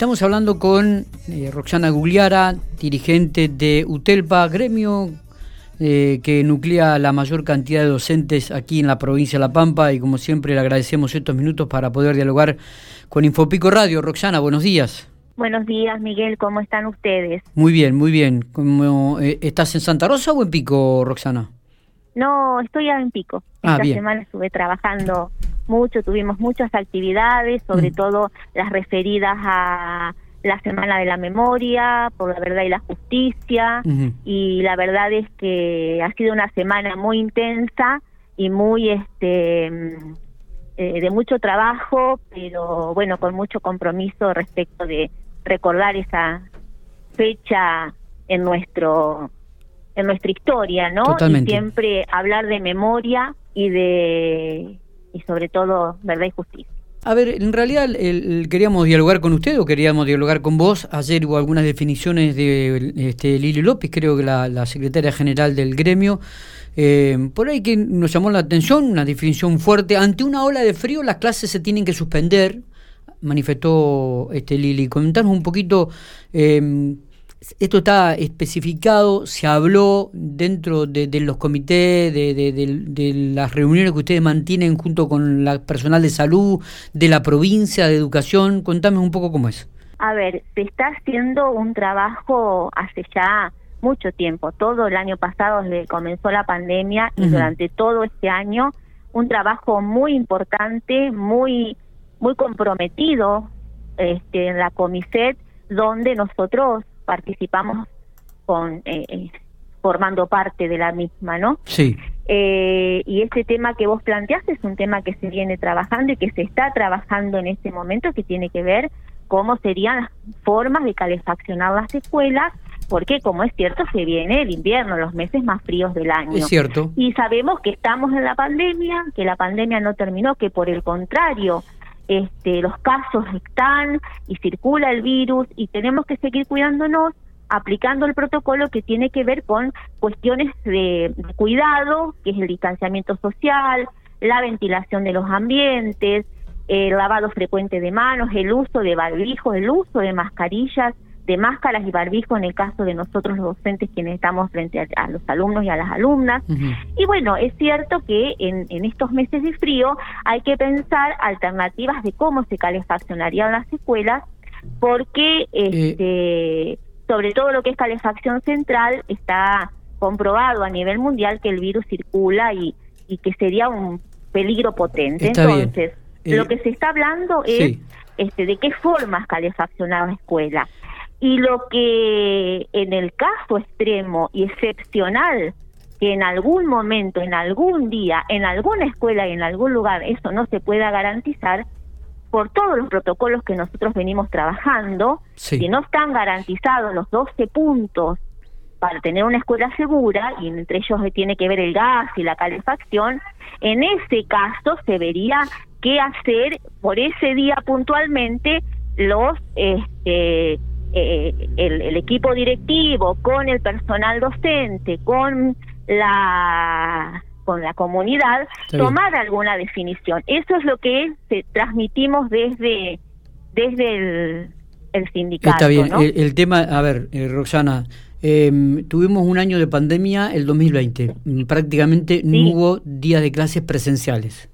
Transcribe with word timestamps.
Estamos 0.00 0.22
hablando 0.22 0.58
con 0.58 1.04
eh, 1.28 1.50
Roxana 1.52 1.90
Gugliara, 1.90 2.54
dirigente 2.80 3.48
de 3.48 3.84
UTELPA, 3.86 4.48
gremio 4.48 5.10
eh, 5.78 6.20
que 6.22 6.42
nuclea 6.42 6.98
la 6.98 7.12
mayor 7.12 7.44
cantidad 7.44 7.82
de 7.82 7.88
docentes 7.88 8.50
aquí 8.50 8.80
en 8.80 8.86
la 8.86 8.98
provincia 8.98 9.38
de 9.38 9.40
La 9.40 9.52
Pampa 9.52 9.92
y 9.92 10.00
como 10.00 10.16
siempre 10.16 10.54
le 10.54 10.60
agradecemos 10.60 11.14
estos 11.14 11.36
minutos 11.36 11.68
para 11.68 11.92
poder 11.92 12.16
dialogar 12.16 12.56
con 13.10 13.26
Infopico 13.26 13.70
Radio. 13.70 14.00
Roxana, 14.00 14.40
buenos 14.40 14.62
días. 14.62 15.06
Buenos 15.36 15.66
días, 15.66 16.00
Miguel, 16.00 16.38
¿cómo 16.38 16.60
están 16.60 16.86
ustedes? 16.86 17.42
Muy 17.54 17.70
bien, 17.70 17.94
muy 17.94 18.10
bien. 18.10 18.46
Eh, 19.20 19.38
¿Estás 19.42 19.74
en 19.74 19.82
Santa 19.82 20.08
Rosa 20.08 20.32
o 20.32 20.42
en 20.42 20.48
Pico, 20.48 21.04
Roxana? 21.04 21.50
No, 22.14 22.58
estoy 22.62 22.86
ya 22.86 22.98
en 22.98 23.10
Pico. 23.10 23.42
Ah, 23.62 23.76
Esta 23.82 23.96
semana 23.96 24.22
estuve 24.22 24.48
trabajando 24.48 25.30
mucho, 25.70 26.02
tuvimos 26.02 26.38
muchas 26.38 26.74
actividades, 26.74 27.62
sobre 27.66 27.90
Mm. 27.90 27.94
todo 27.94 28.30
las 28.54 28.68
referidas 28.70 29.36
a 29.38 30.14
la 30.42 30.60
Semana 30.60 30.98
de 30.98 31.04
la 31.06 31.16
Memoria, 31.16 32.10
por 32.16 32.32
la 32.34 32.40
verdad 32.40 32.62
y 32.64 32.68
la 32.68 32.80
justicia, 32.80 33.82
y 34.24 34.62
la 34.62 34.76
verdad 34.76 35.12
es 35.12 35.28
que 35.38 36.02
ha 36.02 36.12
sido 36.12 36.32
una 36.32 36.50
semana 36.52 36.96
muy 36.96 37.18
intensa 37.18 38.00
y 38.36 38.50
muy 38.50 38.90
este 38.90 39.70
mm, 39.70 40.14
eh, 40.76 41.00
de 41.00 41.10
mucho 41.10 41.38
trabajo, 41.38 42.20
pero 42.30 42.94
bueno, 42.94 43.18
con 43.18 43.34
mucho 43.34 43.60
compromiso 43.60 44.32
respecto 44.32 44.86
de 44.86 45.10
recordar 45.44 45.94
esa 45.96 46.42
fecha 47.14 47.92
en 48.28 48.42
nuestro 48.42 49.30
en 49.94 50.06
nuestra 50.06 50.30
historia, 50.30 50.90
¿no? 50.90 51.02
Totalmente. 51.04 51.50
Y 51.50 51.54
siempre 51.54 52.06
hablar 52.10 52.46
de 52.46 52.60
memoria 52.60 53.34
y 53.52 53.68
de 53.68 54.78
y 55.12 55.20
sobre 55.20 55.48
todo 55.48 55.96
verdad 56.02 56.26
y 56.26 56.30
justicia. 56.30 56.72
A 57.02 57.14
ver, 57.14 57.28
en 57.28 57.52
realidad 57.54 57.84
el- 57.84 58.46
queríamos 58.50 58.84
dialogar 58.84 59.20
con 59.20 59.32
usted 59.32 59.58
o 59.58 59.64
queríamos 59.64 60.04
dialogar 60.04 60.42
con 60.42 60.58
vos. 60.58 60.86
Ayer 60.90 61.24
hubo 61.24 61.38
algunas 61.38 61.64
definiciones 61.64 62.36
de 62.36 62.92
este, 62.96 63.38
Lili 63.38 63.62
López, 63.62 63.90
creo 63.90 64.16
que 64.18 64.22
la, 64.22 64.66
secretaria 64.66 65.10
general 65.10 65.56
del 65.56 65.74
gremio. 65.74 66.20
Eh, 66.76 67.30
por 67.34 67.48
ahí 67.48 67.62
que 67.62 67.76
nos 67.76 68.12
llamó 68.12 68.30
la 68.30 68.40
atención, 68.40 68.84
una 68.84 69.06
definición 69.06 69.58
fuerte. 69.60 69.96
Ante 69.96 70.24
una 70.24 70.44
ola 70.44 70.60
de 70.60 70.74
frío 70.74 71.02
las 71.02 71.16
clases 71.16 71.50
se 71.50 71.60
tienen 71.60 71.86
que 71.86 71.94
suspender, 71.94 72.60
manifestó 73.22 74.28
este 74.32 74.58
Lili. 74.58 74.88
Comentarnos 74.88 75.32
un 75.32 75.42
poquito, 75.42 75.88
eh, 76.34 76.60
esto 77.58 77.78
está 77.78 78.14
especificado, 78.14 79.26
se 79.26 79.46
habló 79.46 80.10
dentro 80.12 80.86
de, 80.86 81.06
de 81.06 81.20
los 81.20 81.36
comités, 81.38 82.12
de, 82.12 82.34
de- 82.34 82.52
de- 82.52 82.84
de 82.86 83.32
las 83.34 83.54
reuniones 83.54 83.92
que 83.92 83.98
ustedes 83.98 84.20
mantienen 84.22 84.76
junto 84.76 85.08
con 85.08 85.44
la 85.44 85.58
personal 85.60 86.02
de 86.02 86.10
salud, 86.10 86.60
de 86.92 87.08
la 87.08 87.22
provincia, 87.22 87.86
de 87.88 87.96
educación. 87.96 88.62
Contame 88.62 88.98
un 88.98 89.10
poco 89.10 89.32
cómo 89.32 89.48
es. 89.48 89.68
A 89.98 90.12
ver, 90.14 90.42
se 90.54 90.62
está 90.62 90.88
haciendo 90.88 91.50
un 91.50 91.72
trabajo 91.74 92.70
hace 92.74 93.04
ya 93.14 93.52
mucho 93.82 94.12
tiempo, 94.12 94.52
todo 94.52 94.86
el 94.86 94.96
año 94.96 95.16
pasado 95.16 95.62
desde 95.62 95.82
que 95.82 95.86
comenzó 95.86 96.30
la 96.30 96.44
pandemia 96.44 97.12
y 97.16 97.28
durante 97.28 97.70
todo 97.70 98.04
este 98.04 98.28
año, 98.28 98.70
un 99.12 99.28
trabajo 99.28 99.80
muy 99.80 100.14
importante, 100.14 101.10
muy 101.10 101.76
muy 102.18 102.34
comprometido 102.34 103.48
este, 103.96 104.48
en 104.48 104.58
la 104.58 104.70
Comiset, 104.70 105.38
donde 105.70 106.14
nosotros 106.14 106.84
participamos 107.10 107.88
con 108.46 108.82
eh, 108.84 109.04
eh, 109.08 109.30
formando 109.82 110.28
parte 110.28 110.68
de 110.68 110.78
la 110.78 110.92
misma, 110.92 111.38
¿no? 111.38 111.58
Sí. 111.64 111.96
Eh, 112.26 113.02
y 113.04 113.22
este 113.22 113.42
tema 113.42 113.74
que 113.74 113.88
vos 113.88 114.00
planteaste 114.04 114.52
es 114.52 114.62
un 114.62 114.76
tema 114.76 115.02
que 115.02 115.14
se 115.14 115.28
viene 115.28 115.58
trabajando 115.58 116.12
y 116.12 116.16
que 116.16 116.30
se 116.30 116.42
está 116.42 116.72
trabajando 116.72 117.38
en 117.38 117.48
este 117.48 117.72
momento, 117.72 118.12
que 118.12 118.22
tiene 118.22 118.48
que 118.48 118.62
ver 118.62 118.92
cómo 119.26 119.56
serían 119.56 120.02
las 120.02 120.10
formas 120.44 120.84
de 120.84 120.94
calefaccionar 120.94 121.74
las 121.74 121.92
escuelas, 121.92 122.52
porque 122.88 123.20
como 123.20 123.42
es 123.42 123.52
cierto, 123.56 123.82
se 123.92 124.04
viene 124.04 124.42
el 124.42 124.52
invierno, 124.52 124.96
los 124.96 125.12
meses 125.12 125.42
más 125.42 125.60
fríos 125.62 125.92
del 125.94 126.12
año. 126.12 126.36
Es 126.36 126.46
cierto. 126.46 126.92
Y 126.94 127.12
sabemos 127.14 127.58
que 127.58 127.70
estamos 127.70 128.12
en 128.12 128.22
la 128.22 128.36
pandemia, 128.36 129.06
que 129.16 129.24
la 129.24 129.34
pandemia 129.34 129.80
no 129.80 129.94
terminó, 129.94 130.36
que 130.36 130.50
por 130.50 130.70
el 130.70 130.84
contrario, 130.84 131.64
este, 132.10 132.60
los 132.60 132.76
casos 132.78 133.24
están 133.32 134.00
y 134.26 134.34
circula 134.38 134.90
el 134.90 135.00
virus 135.00 135.46
y 135.54 135.68
tenemos 135.68 136.04
que 136.06 136.16
seguir 136.16 136.44
cuidándonos 136.44 137.14
aplicando 137.48 138.04
el 138.04 138.14
protocolo 138.14 138.68
que 138.68 138.82
tiene 138.82 139.10
que 139.10 139.22
ver 139.22 139.44
con 139.44 139.72
cuestiones 140.00 140.52
de, 140.64 141.14
de 141.16 141.34
cuidado, 141.34 142.16
que 142.24 142.30
es 142.30 142.38
el 142.38 142.48
distanciamiento 142.48 143.14
social, 143.14 143.88
la 144.20 144.40
ventilación 144.40 145.04
de 145.04 145.12
los 145.12 145.24
ambientes, 145.30 146.26
el 146.66 146.96
lavado 146.96 147.30
frecuente 147.30 147.78
de 147.78 147.92
manos, 147.92 148.30
el 148.34 148.52
uso 148.52 148.80
de 148.80 148.96
barbijos, 148.96 149.54
el 149.54 149.70
uso 149.70 150.00
de 150.00 150.12
mascarillas, 150.12 150.94
de 151.30 151.36
máscaras 151.36 151.86
y 151.86 151.90
barbijos 151.90 152.38
en 152.38 152.44
el 152.44 152.54
caso 152.54 152.84
de 152.84 152.94
nosotros 152.94 153.36
los 153.36 153.54
docentes 153.54 153.88
quienes 153.94 154.14
estamos 154.14 154.50
frente 154.50 154.80
a, 154.80 154.86
a 154.96 155.08
los 155.08 155.22
alumnos 155.28 155.62
y 155.64 155.68
a 155.68 155.76
las 155.76 155.90
alumnas. 155.90 156.42
Y 156.96 157.06
bueno, 157.06 157.36
es 157.36 157.52
cierto 157.56 158.00
que 158.06 158.34
en, 158.38 158.66
en 158.68 158.84
estos 158.84 159.12
meses 159.12 159.42
de 159.42 159.52
frío 159.52 159.96
hay 160.24 160.40
que 160.40 160.56
pensar 160.56 161.12
alternativas 161.20 162.02
de 162.02 162.12
cómo 162.12 162.44
se 162.44 162.58
calefaccionarían 162.58 163.52
las 163.52 163.72
escuelas, 163.72 164.24
porque 164.80 165.46
este, 165.52 166.78
sobre 167.06 167.32
todo 167.32 167.52
lo 167.52 167.62
que 167.62 167.70
es 167.70 167.76
calefacción 167.76 168.40
central 168.40 169.04
está 169.08 169.70
comprobado 169.98 170.64
a 170.64 170.70
nivel 170.70 170.98
mundial 170.98 171.40
que 171.40 171.50
el 171.50 171.60
virus 171.60 171.86
circula 171.86 172.52
y, 172.54 172.74
y 173.06 173.18
que 173.18 173.32
sería 173.34 173.68
un 173.68 174.00
peligro 174.32 174.74
potente. 174.74 175.28
Está. 175.28 175.44
Entonces, 175.44 175.92
Eh, 176.24 176.36
lo 176.36 176.44
que 176.46 176.58
se 176.58 176.68
está 176.68 176.90
hablando 176.90 177.44
es 177.46 177.64
sí. 177.64 177.82
este, 178.18 178.44
de 178.44 178.56
qué 178.58 178.70
formas 178.72 179.26
calefaccionar 179.26 180.08
la 180.08 180.14
escuela. 180.14 180.68
Y 181.20 181.38
lo 181.38 181.68
que 181.70 182.66
en 182.72 182.92
el 182.92 183.12
caso 183.12 183.58
extremo 183.58 184.30
y 184.32 184.44
excepcional, 184.44 185.54
que 186.00 186.14
en 186.14 186.22
algún 186.22 186.66
momento, 186.66 187.20
en 187.20 187.34
algún 187.34 187.90
día, 187.90 188.24
en 188.30 188.44
alguna 188.46 188.86
escuela 188.86 189.28
y 189.28 189.32
en 189.32 189.42
algún 189.42 189.74
lugar 189.74 190.02
eso 190.02 190.32
no 190.32 190.46
se 190.46 190.60
pueda 190.60 190.90
garantizar, 190.90 191.66
por 192.30 192.48
todos 192.50 192.78
los 192.78 192.88
protocolos 192.88 193.42
que 193.42 193.56
nosotros 193.56 193.92
venimos 193.92 194.30
trabajando, 194.30 195.20
Sí. 195.34 195.58
si 195.58 195.68
no 195.68 195.80
están 195.80 196.12
garantizados 196.12 196.94
los 196.94 197.10
12 197.10 197.48
puntos 197.48 198.18
para 198.78 199.00
tener 199.00 199.24
una 199.24 199.38
escuela 199.38 199.68
segura, 199.76 200.34
y 200.40 200.46
entre 200.48 200.78
ellos 200.78 201.00
tiene 201.12 201.36
que 201.36 201.48
ver 201.48 201.60
el 201.60 201.74
gas 201.74 202.08
y 202.16 202.22
la 202.22 202.36
calefacción, 202.36 203.20
en 203.60 203.82
ese 203.82 204.24
caso 204.26 204.78
se 204.86 204.96
vería 204.96 205.40
qué 205.82 205.98
hacer 206.00 206.58
por 206.80 206.98
ese 206.98 207.34
día 207.34 207.56
puntualmente 207.66 208.60
los 208.96 209.36
este 209.56 210.58
eh, 210.92 211.34
el, 211.56 211.80
el 211.82 211.96
equipo 211.96 212.34
directivo 212.34 213.16
con 213.22 213.48
el 213.48 213.60
personal 213.60 214.20
docente 214.20 214.98
con 215.04 215.56
la 215.88 217.22
con 217.44 217.60
la 217.62 217.74
comunidad 217.74 218.46
tomar 218.70 219.14
alguna 219.14 219.56
definición 219.56 220.22
eso 220.26 220.56
es 220.56 220.64
lo 220.64 220.78
que 220.78 221.12
se 221.28 221.44
transmitimos 221.52 222.28
desde 222.30 222.98
desde 223.54 223.96
el, 223.96 224.48
el 224.92 225.08
sindicato 225.12 225.56
Está 225.56 225.68
bien. 225.68 225.88
¿no? 225.88 226.00
El, 226.00 226.12
el 226.16 226.34
tema, 226.34 226.60
a 226.60 226.80
ver, 226.82 227.08
eh, 227.12 227.26
Roxana, 227.28 227.84
eh, 228.22 228.52
tuvimos 228.88 229.24
un 229.26 229.38
año 229.38 229.58
de 229.58 229.66
pandemia 229.66 230.32
el 230.32 230.46
2020. 230.46 231.14
Mm, 231.24 231.44
Prácticamente 231.44 232.20
no 232.24 232.32
Sí. 232.32 232.52
hubo 232.54 232.78
días 232.84 233.22
de 233.22 233.32
clases 233.32 233.62
presenciales. 233.62 234.48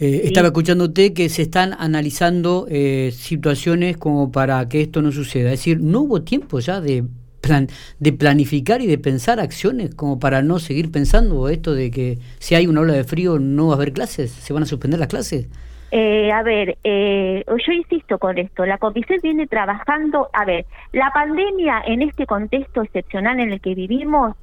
Eh, 0.00 0.22
Estaba 0.24 0.48
escuchándote 0.48 1.14
que 1.14 1.28
se 1.28 1.42
están 1.42 1.72
analizando 1.78 2.66
eh, 2.68 3.10
situaciones 3.12 3.96
como 3.96 4.32
para 4.32 4.68
que 4.68 4.80
esto 4.80 5.02
no 5.02 5.12
suceda. 5.12 5.52
Es 5.52 5.60
decir, 5.60 5.80
no 5.80 6.00
hubo 6.00 6.22
tiempo 6.22 6.58
ya 6.58 6.80
de 6.80 7.04
plan, 7.40 7.68
de 8.00 8.12
planificar 8.12 8.80
y 8.80 8.86
de 8.86 8.98
pensar 8.98 9.38
acciones 9.38 9.94
como 9.94 10.18
para 10.18 10.42
no 10.42 10.58
seguir 10.58 10.90
pensando 10.90 11.48
esto 11.48 11.74
de 11.74 11.90
que 11.90 12.18
si 12.38 12.54
hay 12.54 12.66
una 12.66 12.80
ola 12.80 12.94
de 12.94 13.04
frío 13.04 13.38
no 13.38 13.68
va 13.68 13.74
a 13.74 13.76
haber 13.76 13.92
clases, 13.92 14.30
se 14.30 14.52
van 14.52 14.64
a 14.64 14.66
suspender 14.66 14.98
las 14.98 15.08
clases. 15.08 15.48
Eh, 15.96 16.32
a 16.32 16.42
ver, 16.42 16.76
eh, 16.82 17.44
yo 17.46 17.72
insisto 17.72 18.18
con 18.18 18.36
esto, 18.38 18.66
la 18.66 18.78
COPICET 18.78 19.22
viene 19.22 19.46
trabajando, 19.46 20.28
a 20.32 20.44
ver, 20.44 20.66
la 20.92 21.12
pandemia 21.12 21.82
en 21.86 22.02
este 22.02 22.26
contexto 22.26 22.82
excepcional 22.82 23.38
en 23.38 23.52
el 23.52 23.60
que 23.60 23.76
vivimos 23.76 24.34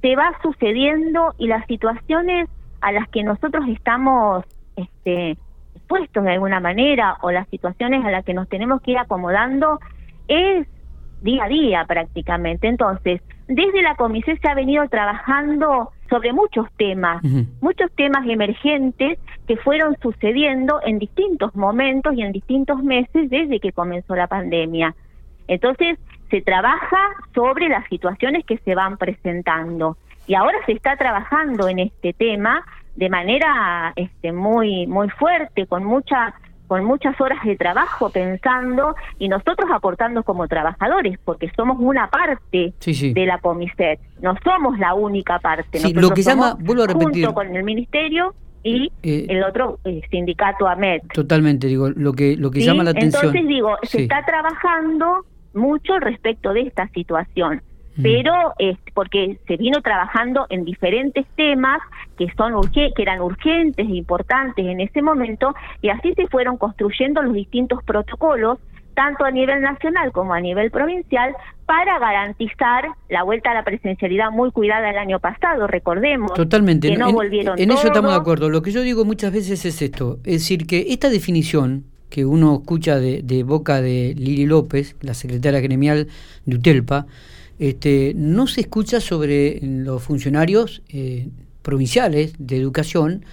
se 0.00 0.14
va 0.14 0.32
sucediendo 0.42 1.34
y 1.38 1.48
las 1.48 1.66
situaciones 1.66 2.48
a 2.80 2.92
las 2.92 3.08
que 3.08 3.24
nosotros 3.24 3.64
estamos 3.68 4.44
este, 4.76 5.36
expuestos 5.74 6.24
de 6.24 6.32
alguna 6.32 6.60
manera 6.60 7.18
o 7.22 7.30
las 7.30 7.48
situaciones 7.48 8.04
a 8.04 8.10
las 8.10 8.24
que 8.24 8.34
nos 8.34 8.48
tenemos 8.48 8.80
que 8.82 8.92
ir 8.92 8.98
acomodando 8.98 9.80
es 10.28 10.66
día 11.22 11.44
a 11.44 11.48
día 11.48 11.84
prácticamente. 11.86 12.68
Entonces, 12.68 13.20
desde 13.48 13.82
la 13.82 13.96
comisión 13.96 14.38
se 14.40 14.48
ha 14.48 14.54
venido 14.54 14.86
trabajando 14.88 15.90
sobre 16.08 16.32
muchos 16.32 16.66
temas, 16.76 17.22
muchos 17.60 17.90
temas 17.92 18.26
emergentes 18.28 19.18
que 19.46 19.56
fueron 19.56 19.96
sucediendo 20.02 20.80
en 20.84 20.98
distintos 20.98 21.54
momentos 21.54 22.14
y 22.14 22.22
en 22.22 22.32
distintos 22.32 22.82
meses 22.82 23.30
desde 23.30 23.60
que 23.60 23.72
comenzó 23.72 24.14
la 24.14 24.26
pandemia. 24.26 24.94
Entonces, 25.48 25.98
se 26.30 26.40
trabaja 26.42 26.98
sobre 27.34 27.68
las 27.68 27.86
situaciones 27.88 28.44
que 28.44 28.58
se 28.58 28.74
van 28.74 28.96
presentando 28.96 29.96
y 30.26 30.34
ahora 30.34 30.58
se 30.66 30.72
está 30.72 30.96
trabajando 30.96 31.68
en 31.68 31.78
este 31.78 32.12
tema 32.12 32.64
de 32.96 33.08
manera 33.08 33.92
este 33.96 34.32
muy 34.32 34.86
muy 34.86 35.08
fuerte 35.10 35.66
con 35.66 35.84
mucha 35.84 36.34
con 36.72 36.84
muchas 36.84 37.20
horas 37.20 37.38
de 37.44 37.54
trabajo 37.54 38.08
pensando 38.08 38.94
y 39.18 39.28
nosotros 39.28 39.70
aportando 39.70 40.22
como 40.22 40.48
trabajadores, 40.48 41.18
porque 41.22 41.50
somos 41.54 41.76
una 41.78 42.08
parte 42.08 42.72
de 42.82 43.26
la 43.26 43.36
Comiset, 43.40 44.00
no 44.22 44.34
somos 44.42 44.78
la 44.78 44.94
única 44.94 45.38
parte. 45.38 45.80
Sí, 45.80 45.92
lo 45.92 46.08
que 46.12 46.22
llama, 46.22 46.56
vuelvo 46.58 46.84
a 46.84 46.86
repetir. 46.86 47.26
Junto 47.26 47.34
con 47.34 47.54
el 47.54 47.62
Ministerio 47.62 48.34
y 48.62 48.90
eh, 49.02 49.26
el 49.28 49.44
otro 49.44 49.80
eh, 49.84 50.00
sindicato 50.10 50.66
AMET. 50.66 51.12
Totalmente, 51.12 51.66
digo, 51.66 51.90
lo 51.90 52.14
que, 52.14 52.38
lo 52.38 52.50
que 52.50 52.60
llama 52.60 52.84
la 52.84 52.92
atención. 52.92 53.26
Entonces 53.26 53.48
digo, 53.48 53.76
se 53.82 54.04
está 54.04 54.24
trabajando 54.24 55.26
mucho 55.52 55.98
respecto 55.98 56.54
de 56.54 56.62
esta 56.62 56.88
situación 56.88 57.60
pero 58.00 58.54
es 58.58 58.78
porque 58.94 59.38
se 59.46 59.56
vino 59.56 59.82
trabajando 59.82 60.46
en 60.48 60.64
diferentes 60.64 61.26
temas 61.36 61.80
que 62.16 62.32
son 62.36 62.70
que 62.70 62.92
eran 62.96 63.20
urgentes 63.20 63.86
e 63.86 63.96
importantes 63.96 64.64
en 64.64 64.80
ese 64.80 65.02
momento 65.02 65.54
y 65.80 65.88
así 65.88 66.14
se 66.14 66.26
fueron 66.28 66.56
construyendo 66.56 67.22
los 67.22 67.34
distintos 67.34 67.82
protocolos 67.84 68.58
tanto 68.94 69.24
a 69.24 69.30
nivel 69.30 69.60
nacional 69.62 70.12
como 70.12 70.34
a 70.34 70.40
nivel 70.40 70.70
provincial 70.70 71.34
para 71.66 71.98
garantizar 71.98 72.84
la 73.08 73.22
vuelta 73.22 73.50
a 73.50 73.54
la 73.54 73.64
presencialidad 73.64 74.30
muy 74.30 74.50
cuidada 74.50 74.90
el 74.90 74.98
año 74.98 75.18
pasado, 75.18 75.66
recordemos. 75.66 76.34
Totalmente. 76.34 76.90
Que 76.90 76.96
no 76.98 77.08
en, 77.08 77.14
volvieron 77.14 77.58
en 77.58 77.70
eso 77.70 77.86
estamos 77.86 78.10
de 78.10 78.18
acuerdo. 78.18 78.50
Lo 78.50 78.62
que 78.62 78.70
yo 78.70 78.82
digo 78.82 79.04
muchas 79.04 79.32
veces 79.32 79.64
es 79.64 79.80
esto, 79.80 80.18
es 80.24 80.42
decir, 80.42 80.66
que 80.66 80.86
esta 80.90 81.08
definición 81.08 81.84
que 82.10 82.26
uno 82.26 82.56
escucha 82.60 82.98
de, 82.98 83.22
de 83.22 83.42
boca 83.42 83.80
de 83.80 84.14
Lili 84.14 84.44
López, 84.44 84.96
la 85.00 85.14
secretaria 85.14 85.60
gremial 85.60 86.08
de 86.44 86.56
UTELPA, 86.56 87.06
este, 87.58 88.12
no 88.14 88.46
se 88.46 88.62
escucha 88.62 89.00
sobre 89.00 89.60
los 89.62 90.02
funcionarios 90.02 90.82
eh, 90.88 91.28
provinciales 91.62 92.34
de 92.38 92.56
educación 92.56 93.24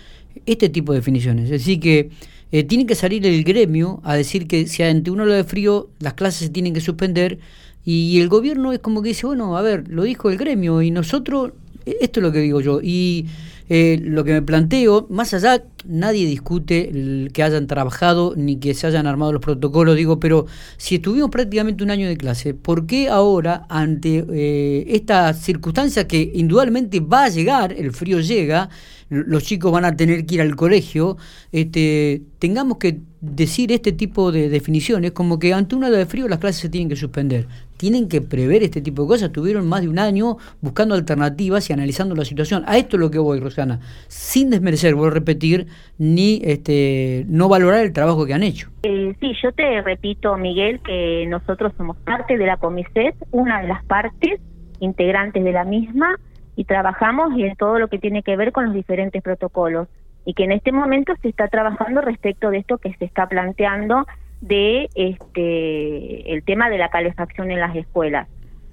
este 0.46 0.70
tipo 0.70 0.94
de 0.94 1.00
definiciones. 1.00 1.46
Es 1.46 1.52
decir, 1.52 1.80
que 1.80 2.10
eh, 2.52 2.64
tiene 2.64 2.86
que 2.86 2.96
salir 2.96 3.26
el 3.26 3.44
gremio 3.44 4.02
a 4.04 4.16
decir 4.16 4.48
que 4.48 4.68
si 4.68 4.84
ante 4.84 5.12
uno 5.12 5.26
lo 5.26 5.34
de 5.34 5.44
frío 5.44 5.90
las 6.00 6.14
clases 6.14 6.48
se 6.48 6.50
tienen 6.50 6.74
que 6.74 6.82
suspender 6.82 7.40
y 7.86 8.20
el 8.20 8.30
gobierno 8.30 8.74
es 8.74 8.80
como 8.80 9.02
que 9.02 9.10
dice, 9.10 9.26
bueno, 9.26 9.58
a 9.58 9.62
ver, 9.62 9.88
lo 9.88 10.04
dijo 10.04 10.30
el 10.30 10.38
gremio 10.38 10.82
y 10.82 10.92
nosotros, 10.92 11.52
e-, 11.86 11.98
esto 12.02 12.20
es 12.20 12.24
lo 12.24 12.32
que 12.32 12.40
digo 12.40 12.62
yo, 12.62 12.82
y 12.82 13.28
eh, 13.70 14.00
lo 14.02 14.24
que 14.24 14.34
me 14.34 14.42
planteo, 14.42 15.06
más 15.12 15.34
allá, 15.36 15.64
nadie 15.86 16.26
discute 16.26 17.30
que 17.32 17.44
hayan 17.44 17.68
trabajado 17.68 18.34
ni 18.36 18.58
que 18.58 18.74
se 18.74 18.88
hayan 18.88 19.06
armado 19.06 19.32
los 19.32 19.42
protocolos, 19.42 19.96
digo, 19.96 20.20
pero 20.20 20.48
si 20.78 20.96
estuvimos 20.96 21.30
prácticamente 21.30 21.84
un 21.84 21.92
año 21.92 22.08
de 22.08 22.18
clase, 22.18 22.56
¿por 22.56 22.88
qué 22.88 23.10
ahora, 23.10 23.68
ante 23.70 24.26
eh, 24.32 24.86
esta 24.88 25.34
circunstancia 25.34 26.08
que 26.08 26.32
indudablemente 26.34 27.00
va 27.00 27.26
a 27.26 27.30
llegar, 27.30 27.72
el 27.72 27.92
frío 27.92 28.20
llega, 28.20 28.70
los 29.10 29.44
chicos 29.44 29.72
van 29.72 29.86
a 29.86 29.96
tener 29.96 30.26
que 30.26 30.36
ir 30.36 30.42
al 30.42 30.56
colegio, 30.56 31.18
este, 31.52 32.24
tengamos 32.40 32.78
que 32.78 33.02
decir 33.22 33.72
este 33.72 33.92
tipo 33.92 34.32
de 34.32 34.50
definiciones, 34.50 35.12
como 35.12 35.40
que 35.40 35.54
ante 35.54 35.76
una 35.76 35.90
de 35.90 36.06
frío 36.06 36.28
las 36.28 36.40
clases 36.40 36.62
se 36.62 36.70
tienen 36.70 36.90
que 36.90 36.96
suspender. 36.96 37.48
Tienen 37.78 38.08
que 38.08 38.22
prever 38.22 38.64
este 38.64 38.82
tipo 38.82 39.04
de 39.04 39.08
cosas. 39.08 39.32
Tuvieron 39.32 39.68
más 39.68 39.82
de 39.82 39.90
un 39.90 40.00
año 40.00 40.38
buscando 40.62 40.96
alternativas 40.96 41.70
y 41.70 41.74
analizando 41.74 42.16
la 42.16 42.26
situación. 42.26 42.64
A 42.68 42.78
esto 42.78 42.98
es 42.98 43.00
lo 43.00 43.12
que 43.12 43.20
voy, 43.20 43.40
Sin 44.08 44.50
desmerecer, 44.50 44.96
voy 44.96 45.08
a 45.08 45.12
repetir, 45.12 45.68
ni 45.98 46.42
este, 46.44 47.26
no 47.28 47.50
valorar 47.50 47.82
el 47.82 47.94
trabajo 47.94 48.26
que 48.26 48.34
han 48.34 48.44
hecho. 48.44 48.70
Eh, 48.84 49.16
sí, 49.20 49.34
yo 49.42 49.52
te 49.52 49.82
repito, 49.82 50.38
Miguel, 50.38 50.80
que 50.82 51.26
nosotros 51.28 51.74
somos 51.78 51.98
parte 51.98 52.38
de 52.38 52.46
la 52.46 52.58
Comiset, 52.58 53.16
una 53.32 53.62
de 53.62 53.68
las 53.68 53.84
partes 53.86 54.40
integrantes 54.80 55.44
de 55.44 55.52
la 55.52 55.66
misma, 55.66 56.18
y 56.56 56.66
trabajamos 56.66 57.32
en 57.40 57.56
todo 57.56 57.80
lo 57.80 57.88
que 57.88 58.00
tiene 58.00 58.22
que 58.22 58.36
ver 58.36 58.52
con 58.52 58.66
los 58.66 58.74
diferentes 58.74 59.24
protocolos 59.24 59.88
y 60.26 60.34
que 60.34 60.44
en 60.44 60.52
este 60.52 60.74
momento 60.74 61.14
se 61.22 61.30
está 61.30 61.48
trabajando 61.48 62.02
respecto 62.02 62.50
de 62.50 62.58
esto 62.58 62.78
que 62.78 62.94
se 62.96 63.06
está 63.06 63.28
planteando 63.28 64.06
de 64.42 64.90
este 64.94 66.34
el 66.34 66.44
tema 66.44 66.70
de 66.70 66.78
la 66.78 66.90
calefacción 66.90 67.52
en 67.52 67.62
las 67.62 67.76
escuelas 67.78 68.28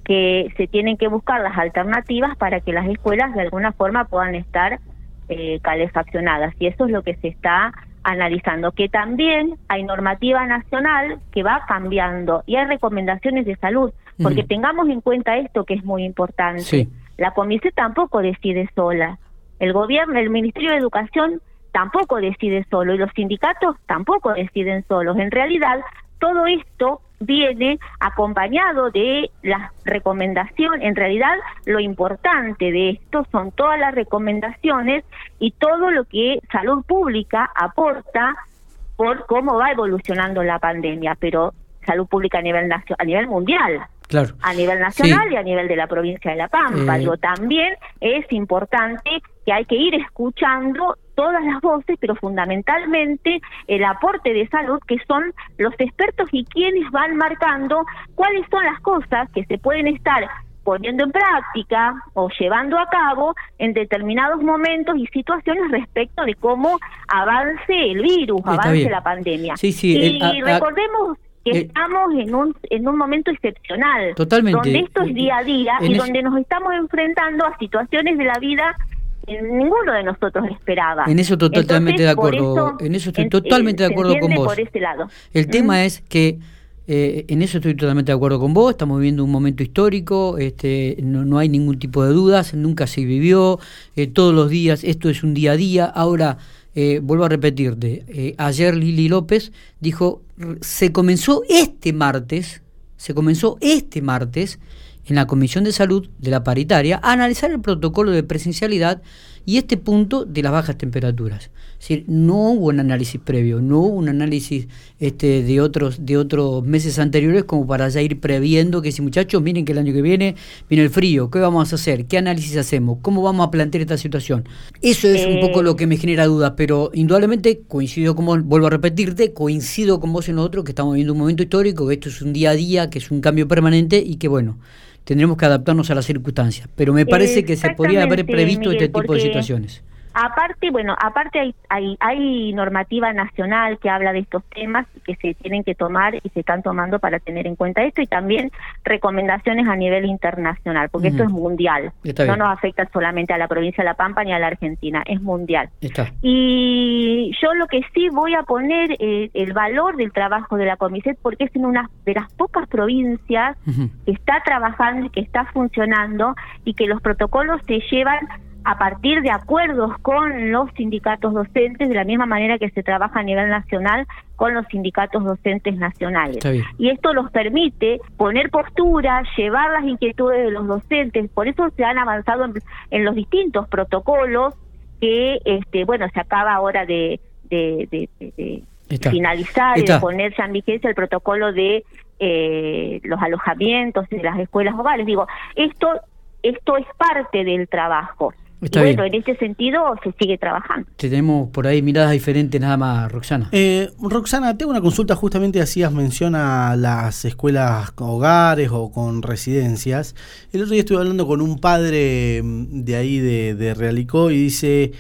que 0.07 0.53
se 0.57 0.67
tienen 0.67 0.97
que 0.97 1.09
buscar 1.09 1.41
las 1.41 1.59
alternativas 1.59 2.37
para 2.37 2.61
que 2.61 2.73
las 2.73 2.87
escuelas 2.89 3.35
de 3.35 3.43
alguna 3.43 3.73
forma 3.73 4.05
puedan 4.05 4.35
estar 4.35 4.79
eh, 5.29 5.59
calefaccionadas 5.63 6.55
y 6.59 6.69
eso 6.69 6.87
es 6.87 6.93
lo 6.93 7.03
que 7.03 7.17
se 7.17 7.29
está 7.29 7.73
analizando 8.05 8.71
que 8.71 8.89
también 8.89 9.57
hay 9.69 9.83
normativa 9.83 10.47
nacional 10.47 11.19
que 11.33 11.43
va 11.43 11.65
cambiando 11.67 12.45
y 12.47 12.55
hay 12.55 12.67
recomendaciones 12.67 13.45
de 13.47 13.57
salud 13.57 13.93
porque 14.23 14.45
tengamos 14.45 14.89
en 14.89 15.01
cuenta 15.01 15.37
esto 15.37 15.65
que 15.65 15.75
es 15.75 15.85
muy 15.85 16.05
importante 16.05 16.63
sí 16.63 16.89
la 17.17 17.33
comisión 17.33 17.73
tampoco 17.75 18.21
decide 18.21 18.69
sola. 18.75 19.19
El 19.59 19.73
gobierno, 19.73 20.19
el 20.19 20.31
Ministerio 20.31 20.71
de 20.71 20.77
Educación 20.77 21.41
tampoco 21.73 22.17
decide 22.17 22.67
solo 22.71 22.95
y 22.95 22.99
los 22.99 23.11
sindicatos 23.15 23.77
tampoco 23.87 24.33
deciden 24.35 24.85
solos. 24.87 25.17
En 25.19 25.31
realidad, 25.31 25.81
todo 26.19 26.47
esto 26.47 27.01
viene 27.21 27.79
acompañado 28.01 28.91
de 28.91 29.31
las 29.43 29.73
recomendaciones. 29.85 30.83
En 30.83 30.97
realidad, 30.97 31.35
lo 31.65 31.81
importante 31.81 32.71
de 32.71 32.91
esto 32.91 33.27
son 33.31 33.53
todas 33.53 33.79
las 33.79 33.95
recomendaciones 33.95 35.05
y 35.39 35.53
todo 35.53 35.91
lo 35.91 36.05
que 36.05 36.41
salud 36.53 36.85
pública 36.85 37.51
aporta 37.55 38.37
por 38.97 39.27
cómo 39.27 39.57
va 39.57 39.71
evolucionando 39.73 40.43
la 40.43 40.59
pandemia, 40.59 41.17
pero 41.19 41.53
salud 41.85 42.07
pública 42.07 42.39
a 42.39 42.43
nivel 42.43 42.71
a 42.73 43.05
nivel 43.05 43.27
mundial. 43.29 43.87
A 44.43 44.55
nivel 44.55 44.79
nacional 44.79 45.33
y 45.33 45.37
a 45.37 45.43
nivel 45.43 45.67
de 45.67 45.77
la 45.77 45.87
provincia 45.87 46.31
de 46.31 46.37
La 46.37 46.49
Pampa. 46.49 46.97
Eh. 46.97 47.01
Digo, 47.01 47.17
también 47.17 47.75
es 48.01 48.31
importante 48.31 49.23
que 49.45 49.53
hay 49.53 49.65
que 49.65 49.75
ir 49.75 49.95
escuchando 49.95 50.97
todas 51.17 51.45
las 51.45 51.61
voces, 51.61 51.97
pero 51.99 52.15
fundamentalmente 52.15 53.41
el 53.67 53.85
aporte 53.85 54.33
de 54.33 54.47
salud, 54.49 54.79
que 54.87 54.99
son 55.09 55.33
los 55.59 55.75
expertos 55.79 56.29
y 56.31 56.45
quienes 56.45 56.89
van 56.93 57.17
marcando 57.17 57.85
cuáles 58.15 58.47
son 58.51 58.65
las 58.65 58.81
cosas 58.81 59.29
que 59.33 59.45
se 59.47 59.59
pueden 59.59 59.89
estar 59.89 60.29
poniendo 60.63 61.05
en 61.05 61.13
práctica 61.13 61.95
o 62.15 62.29
llevando 62.39 62.79
a 62.79 62.89
cabo 62.89 63.35
en 63.59 63.73
determinados 63.73 64.43
momentos 64.43 64.97
y 64.97 65.07
situaciones 65.07 65.71
respecto 65.71 66.25
de 66.25 66.35
cómo 66.35 66.79
avance 67.09 67.73
el 67.73 68.03
virus, 68.03 68.41
avance 68.45 68.91
la 68.91 69.03
pandemia. 69.03 69.57
Sí, 69.57 69.73
sí, 69.73 70.19
y 70.21 70.43
recordemos 70.43 71.17
eh, 71.45 71.61
estamos 71.61 72.13
en 72.19 72.35
un, 72.35 72.57
en 72.65 72.89
un 72.89 72.97
momento 72.99 73.31
excepcional. 73.31 74.15
Totalmente. 74.17 74.59
Donde 74.59 74.79
esto 74.81 75.03
es 75.03 75.15
día 75.15 75.37
a 75.39 75.45
día 75.45 75.75
y 75.81 75.95
donde 75.95 76.23
nos 76.23 76.37
estamos 76.39 76.73
enfrentando 76.75 77.47
a 77.47 77.57
situaciones 77.59 78.19
de 78.19 78.25
la 78.25 78.39
vida 78.41 78.77
que 78.77 78.96
ninguno 79.27 79.93
de 79.93 80.05
nosotros 80.05 80.45
esperaba. 80.51 81.05
En 81.07 81.19
eso 81.19 81.37
totalmente 81.37 82.03
de 82.03 82.09
acuerdo. 82.09 82.77
en 82.81 82.95
eso 82.95 83.11
estoy 83.11 83.29
totalmente 83.29 83.83
de 83.83 83.93
acuerdo 83.93 84.19
con 84.21 84.35
vos. 84.35 84.57
El 85.33 85.49
tema 85.49 85.85
es 85.85 86.03
que 86.09 86.39
eh, 86.89 87.25
en 87.29 87.43
eso 87.43 87.59
estoy 87.59 87.75
totalmente 87.75 88.13
de 88.13 88.17
acuerdo 88.17 88.39
con 88.39 88.55
vos. 88.55 88.71
Estamos 88.71 88.99
viviendo 88.99 89.25
un 89.25 89.31
momento 89.31 89.63
histórico, 89.63 90.39
este, 90.39 90.97
no, 91.03 91.25
no 91.25 91.39
hay 91.39 91.49
ningún 91.49 91.79
tipo 91.79 92.05
de 92.05 92.13
dudas, 92.13 92.55
nunca 92.55 92.87
se 92.87 93.05
vivió, 93.05 93.59
eh, 93.97 94.07
todos 94.07 94.35
los 94.35 94.51
días, 94.51 94.85
esto 94.85 95.11
es 95.11 95.23
un 95.23 95.35
día 95.35 95.53
a 95.53 95.57
día. 95.57 95.85
Ahora, 95.85 96.39
eh, 96.79 97.01
vuelvo 97.03 97.25
a 97.25 97.31
repetirte, 97.31 98.05
eh, 98.07 98.35
ayer 98.37 98.77
Lili 98.77 99.09
López 99.09 99.51
dijo, 99.81 100.21
se 100.61 100.93
comenzó 100.93 101.43
este 101.49 101.95
martes, 101.95 102.63
se 102.99 103.15
comenzó 103.15 103.57
este 103.63 104.03
martes 104.03 104.59
en 105.07 105.17
la 105.17 105.27
Comisión 105.27 105.65
de 105.65 105.73
Salud 105.73 106.09
de 106.19 106.31
la 106.31 106.45
Paritaria 106.45 107.01
a 107.03 107.13
analizar 107.13 107.51
el 107.51 107.61
protocolo 107.61 108.11
de 108.11 108.23
presencialidad 108.23 109.03
y 109.47 109.59
este 109.59 109.77
punto 109.77 110.25
de 110.25 110.43
las 110.43 110.53
bajas 110.53 110.77
temperaturas. 110.77 111.51
Es 111.79 111.89
decir, 111.89 112.05
no 112.09 112.51
hubo 112.51 112.67
un 112.67 112.81
análisis 112.81 113.21
previo, 113.21 113.61
no 113.61 113.81
hubo 113.81 113.97
un 113.97 114.09
análisis 114.09 114.67
este, 114.99 115.43
de 115.43 115.61
otros 115.61 116.05
de 116.05 116.17
otros 116.17 116.65
meses 116.65 116.99
anteriores 116.99 117.45
como 117.45 117.67
para 117.67 117.89
ya 117.89 118.03
ir 118.03 118.19
previendo 118.19 118.83
que 118.83 118.91
si 118.91 119.03
muchachos, 119.03 119.41
miren 119.43 119.65
que 119.65 119.73
el 119.73 119.79
año 119.79 119.93
que 119.93 120.03
viene 120.03 120.35
viene 120.69 120.85
el 120.85 120.91
frío, 120.91 121.31
¿qué 121.31 121.39
vamos 121.39 121.73
a 121.73 121.77
hacer? 121.77 122.07
¿Qué 122.07 122.19
análisis 122.19 122.57
hacemos? 122.57 122.99
¿Cómo 123.03 123.23
vamos 123.23 123.47
a 123.47 123.51
plantear 123.51 123.83
esta 123.83 123.99
situación? 123.99 124.49
Eso 124.83 125.07
es 125.09 125.27
un 125.27 125.39
poco 125.41 125.63
lo 125.63 125.77
que 125.77 125.87
me 125.87 125.97
genera 125.97 126.27
dudas, 126.27 126.55
pero 126.57 126.91
indudablemente 126.93 127.61
coincido 127.69 128.17
como 128.17 128.37
vuelvo 128.43 128.67
a 128.67 128.71
repetirte, 128.71 129.33
coincido 129.33 130.01
con 130.01 130.13
vos 130.13 130.29
en 130.29 130.37
lo 130.37 130.43
otro 130.43 130.65
que 130.65 130.73
estamos 130.73 130.95
viviendo 130.95 131.13
un 131.13 131.21
momento 131.21 131.45
histórico, 131.45 131.87
que 131.87 131.95
esto 131.95 132.09
es 132.09 132.21
un 132.21 132.33
día 132.33 132.51
a 132.51 132.55
día, 132.55 132.91
que 132.91 132.99
es 132.99 133.11
un 133.11 133.21
cambio 133.21 133.47
permanente 133.47 133.99
y 133.99 134.17
que 134.17 134.29
bueno, 134.29 134.59
tendremos 135.07 135.37
que 135.37 135.47
adaptarnos 135.47 135.89
a 135.91 135.95
las 135.95 136.05
circunstancias. 136.05 136.69
Pero 136.75 136.93
me 136.93 137.07
parece 137.07 137.45
que 137.45 137.57
se 137.57 137.71
podría 137.71 138.03
haber 138.03 138.27
previsto 138.27 138.73
este 138.73 138.89
tipo 138.89 139.15
de 139.15 139.21
situaciones. 139.21 139.83
Aparte, 140.19 140.71
bueno, 140.71 140.97
aparte 140.99 141.39
hay, 141.39 141.55
hay, 141.69 141.97
hay, 142.01 142.53
normativa 142.55 143.13
nacional 143.13 143.79
que 143.79 143.91
habla 143.91 144.15
de 144.15 144.21
estos 144.21 144.43
temas 144.45 144.87
que 145.05 145.15
se 145.17 145.35
tienen 145.35 145.63
que 145.63 145.75
tomar 145.75 146.15
y 146.15 146.29
se 146.31 146.41
están 146.41 146.63
tomando 146.63 146.99
para 146.99 147.19
tener 147.19 147.47
en 147.47 147.55
cuenta 147.55 147.85
esto 147.85 148.01
y 148.01 148.07
también 148.07 148.51
recomendaciones 148.83 149.69
a 149.69 149.77
nivel 149.77 150.07
internacional, 150.07 150.89
porque 150.89 151.09
esto 151.09 151.23
es 151.23 151.29
mundial. 151.29 151.93
no 152.03 152.37
nos 152.37 152.49
afecta 152.49 152.89
solamente 152.95 153.35
a 153.35 153.39
la 153.39 153.47
provincia 153.47 153.85
de 153.85 153.91
La 153.91 153.95
Pampa 153.95 154.25
ni 154.25 154.33
a 154.33 154.39
la 154.39 154.47
Argentina, 154.47 155.03
es 155.05 155.21
mundial. 155.21 155.69
Y 156.23 157.31
yo 157.43 157.53
lo 157.53 157.67
que 157.67 157.83
sí 157.93 158.09
voy 158.09 158.35
a 158.35 158.43
poner 158.45 158.97
eh, 158.99 159.29
el 159.35 159.53
valor 159.53 159.97
del 159.97 160.13
trabajo 160.13 160.57
de 160.57 160.65
la 160.65 160.79
Comiset 160.79 161.19
porque 161.21 161.45
es 161.45 161.55
en 161.55 161.67
una 161.67 161.91
de 162.07 162.15
las 162.15 162.33
pocas 162.33 162.67
provincias 162.69 163.59
que 164.07 164.13
está 164.13 164.43
trabajando 164.47 165.09
y 165.09 165.11
que 165.11 165.21
está 165.21 165.45
funcionando 165.53 166.35
y 166.65 166.73
que 166.73 166.87
los 166.87 167.03
protocolos 167.03 167.61
se 167.67 167.81
llevan 167.91 168.21
a 168.67 168.77
partir 168.79 169.23
de 169.23 169.31
acuerdos 169.31 169.93
con 170.03 170.51
los 170.51 170.69
sindicatos 170.77 171.33
docentes, 171.33 171.89
de 171.89 171.95
la 171.95 172.03
misma 172.03 172.27
manera 172.27 172.59
que 172.59 172.69
se 172.71 172.83
trabaja 172.83 173.21
a 173.21 173.23
nivel 173.23 173.49
nacional 173.49 174.09
con 174.35 174.55
los 174.55 174.67
sindicatos 174.67 175.23
docentes 175.23 175.77
nacionales. 175.77 176.45
Y 176.77 176.91
esto 176.91 177.15
los 177.15 177.31
permite 177.31 178.01
poner 178.17 178.51
postura, 178.51 179.23
llevar 179.37 179.71
las 179.71 179.85
inquietudes 179.85 180.47
de 180.47 180.51
los 180.51 180.67
docentes, 180.67 181.31
por 181.31 181.47
eso 181.47 181.71
se 181.77 181.85
han 181.85 181.97
avanzado 181.97 182.45
en, 182.91 183.05
los 183.05 183.15
distintos 183.15 183.69
protocolos 183.69 184.55
que, 185.01 185.39
este, 185.45 185.85
bueno, 185.85 186.09
se 186.13 186.19
acaba 186.19 186.55
ahora 186.55 186.85
de, 186.85 187.21
finalizar 189.01 189.79
y 189.79 189.83
de 189.83 190.01
ponerse 190.01 190.43
en 190.43 190.53
vigencia 190.53 190.91
el 190.91 190.97
protocolo 190.97 191.53
de 191.53 191.85
eh, 192.19 193.01
los 193.05 193.23
alojamientos 193.23 194.07
y 194.11 194.17
de 194.17 194.25
las 194.25 194.41
escuelas 194.41 194.75
hogares. 194.77 195.07
Digo, 195.07 195.29
esto, 195.55 196.01
esto 196.43 196.77
es 196.79 196.87
parte 196.99 197.45
del 197.45 197.69
trabajo 197.69 198.35
bueno, 198.61 199.05
en 199.05 199.15
este 199.15 199.37
sentido 199.37 199.81
se 200.03 200.13
sigue 200.19 200.39
trabajando. 200.39 200.89
Tenemos 200.97 201.51
por 201.51 201.67
ahí 201.67 201.83
miradas 201.83 202.13
diferentes 202.13 202.61
nada 202.61 202.77
más, 202.77 203.13
Roxana. 203.13 203.49
Eh, 203.53 203.91
Roxana, 204.01 204.57
tengo 204.57 204.71
una 204.71 204.81
consulta, 204.81 205.15
justamente 205.15 205.61
hacías 205.61 205.93
mención 205.93 206.35
a 206.35 206.75
las 206.77 207.25
escuelas 207.25 207.93
hogares 207.97 208.71
o 208.73 208.91
con 208.91 209.23
residencias. 209.23 210.15
El 210.53 210.63
otro 210.63 210.73
día 210.73 210.81
estuve 210.81 210.99
hablando 210.99 211.27
con 211.27 211.41
un 211.41 211.59
padre 211.59 212.41
mm, 212.43 212.85
de 212.85 212.97
ahí 212.97 213.19
de, 213.19 213.55
de 213.55 213.75
Realicó 213.75 214.31
y 214.31 214.37
dice, 214.37 214.93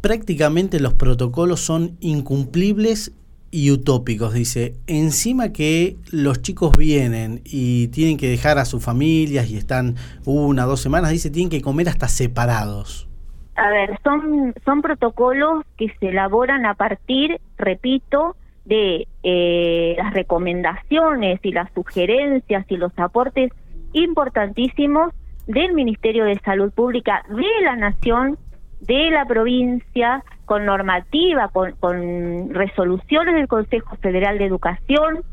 prácticamente 0.00 0.80
los 0.80 0.94
protocolos 0.94 1.60
son 1.60 1.96
incumplibles 2.00 3.12
y 3.54 3.70
utópicos. 3.70 4.34
Dice, 4.34 4.74
encima 4.88 5.52
que 5.52 5.96
los 6.10 6.42
chicos 6.42 6.72
vienen 6.76 7.40
y 7.44 7.86
tienen 7.88 8.16
que 8.16 8.28
dejar 8.28 8.58
a 8.58 8.64
sus 8.64 8.84
familias 8.84 9.48
y 9.48 9.56
están 9.56 9.94
una, 10.24 10.64
dos 10.64 10.80
semanas, 10.80 11.12
dice, 11.12 11.30
tienen 11.30 11.50
que 11.50 11.62
comer 11.62 11.88
hasta 11.88 12.08
separados. 12.08 13.08
A 13.54 13.70
ver, 13.70 13.96
son, 14.02 14.54
son 14.64 14.82
protocolos 14.82 15.64
que 15.76 15.94
se 16.00 16.08
elaboran 16.08 16.66
a 16.66 16.74
partir, 16.74 17.40
repito, 17.56 18.34
de 18.64 19.06
eh, 19.22 19.94
las 19.98 20.12
recomendaciones 20.12 21.38
y 21.44 21.52
las 21.52 21.72
sugerencias 21.74 22.66
y 22.68 22.76
los 22.76 22.90
aportes 22.96 23.52
importantísimos 23.92 25.14
del 25.46 25.74
Ministerio 25.74 26.24
de 26.24 26.40
Salud 26.40 26.72
Pública 26.72 27.24
de 27.28 27.64
la 27.64 27.76
Nación, 27.76 28.36
de 28.86 29.10
la 29.10 29.24
provincia, 29.26 30.22
con 30.44 30.66
normativa, 30.66 31.48
con, 31.48 32.54
resoluciones 32.54 33.34
del 33.34 33.48
Consejo 33.48 33.96
Federal 33.96 34.38
de 34.38 34.46
Educación 34.46 35.24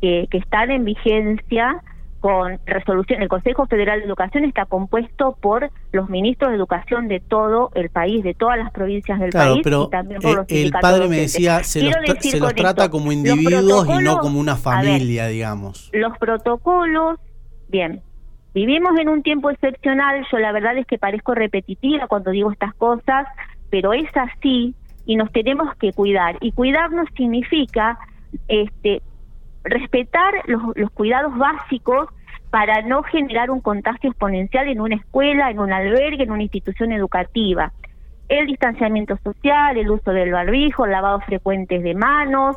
que, 0.00 0.28
están 0.32 0.70
en 0.70 0.84
vigencia, 0.84 1.82
con 2.20 2.58
resolución. 2.66 3.22
El 3.22 3.28
Consejo 3.28 3.66
Federal 3.66 4.00
de 4.00 4.06
Educación 4.06 4.44
está 4.44 4.66
compuesto 4.66 5.36
por 5.40 5.70
los 5.92 6.08
ministros 6.10 6.50
de 6.50 6.56
educación 6.56 7.08
de 7.08 7.20
todo 7.20 7.70
el 7.74 7.90
país, 7.90 8.22
de 8.22 8.34
todas 8.34 8.58
las 8.58 8.70
provincias 8.70 9.18
del 9.18 9.30
país. 9.30 9.60
Pero 9.62 9.84
y 9.86 9.90
también 9.90 10.20
por 10.20 10.36
los 10.36 10.46
el 10.50 10.70
padre 10.72 11.08
me 11.08 11.16
decía, 11.20 11.62
se 11.62 11.82
los, 11.82 12.54
trata 12.54 12.90
como 12.90 13.12
individuos 13.12 13.88
y 13.88 14.02
no 14.02 14.18
como 14.18 14.40
una 14.40 14.56
familia, 14.56 15.26
digamos. 15.26 15.90
Los 15.92 16.16
protocolos, 16.18 17.18
bien, 17.68 18.02
vivimos 18.54 18.98
en 18.98 19.08
un 19.08 19.22
tiempo 19.22 19.50
excepcional, 19.50 20.26
yo 20.30 20.38
la 20.38 20.52
verdad 20.52 20.78
es 20.78 20.86
que 20.86 20.98
parezco 20.98 21.34
repetitiva 21.34 22.06
cuando 22.06 22.30
digo 22.30 22.52
estas 22.52 22.74
cosas, 22.74 23.26
pero 23.70 23.92
es 23.92 24.08
así 24.16 24.74
y 25.06 25.16
nos 25.16 25.30
tenemos 25.32 25.74
que 25.76 25.92
cuidar. 25.92 26.36
Y 26.40 26.52
cuidarnos 26.52 27.08
significa 27.16 27.98
este, 28.48 29.02
respetar 29.64 30.32
los, 30.46 30.62
los 30.76 30.90
cuidados 30.90 31.36
básicos 31.36 32.08
para 32.50 32.82
no 32.82 33.02
generar 33.02 33.50
un 33.50 33.60
contagio 33.60 34.10
exponencial 34.10 34.68
en 34.68 34.80
una 34.80 34.94
escuela, 34.94 35.50
en 35.50 35.58
un 35.58 35.72
albergue, 35.72 36.22
en 36.22 36.30
una 36.30 36.44
institución 36.44 36.92
educativa. 36.92 37.72
El 38.28 38.46
distanciamiento 38.46 39.18
social, 39.24 39.76
el 39.76 39.90
uso 39.90 40.12
del 40.12 40.30
barbijo, 40.30 40.86
lavados 40.86 41.24
frecuentes 41.24 41.82
de 41.82 41.94
manos, 41.94 42.56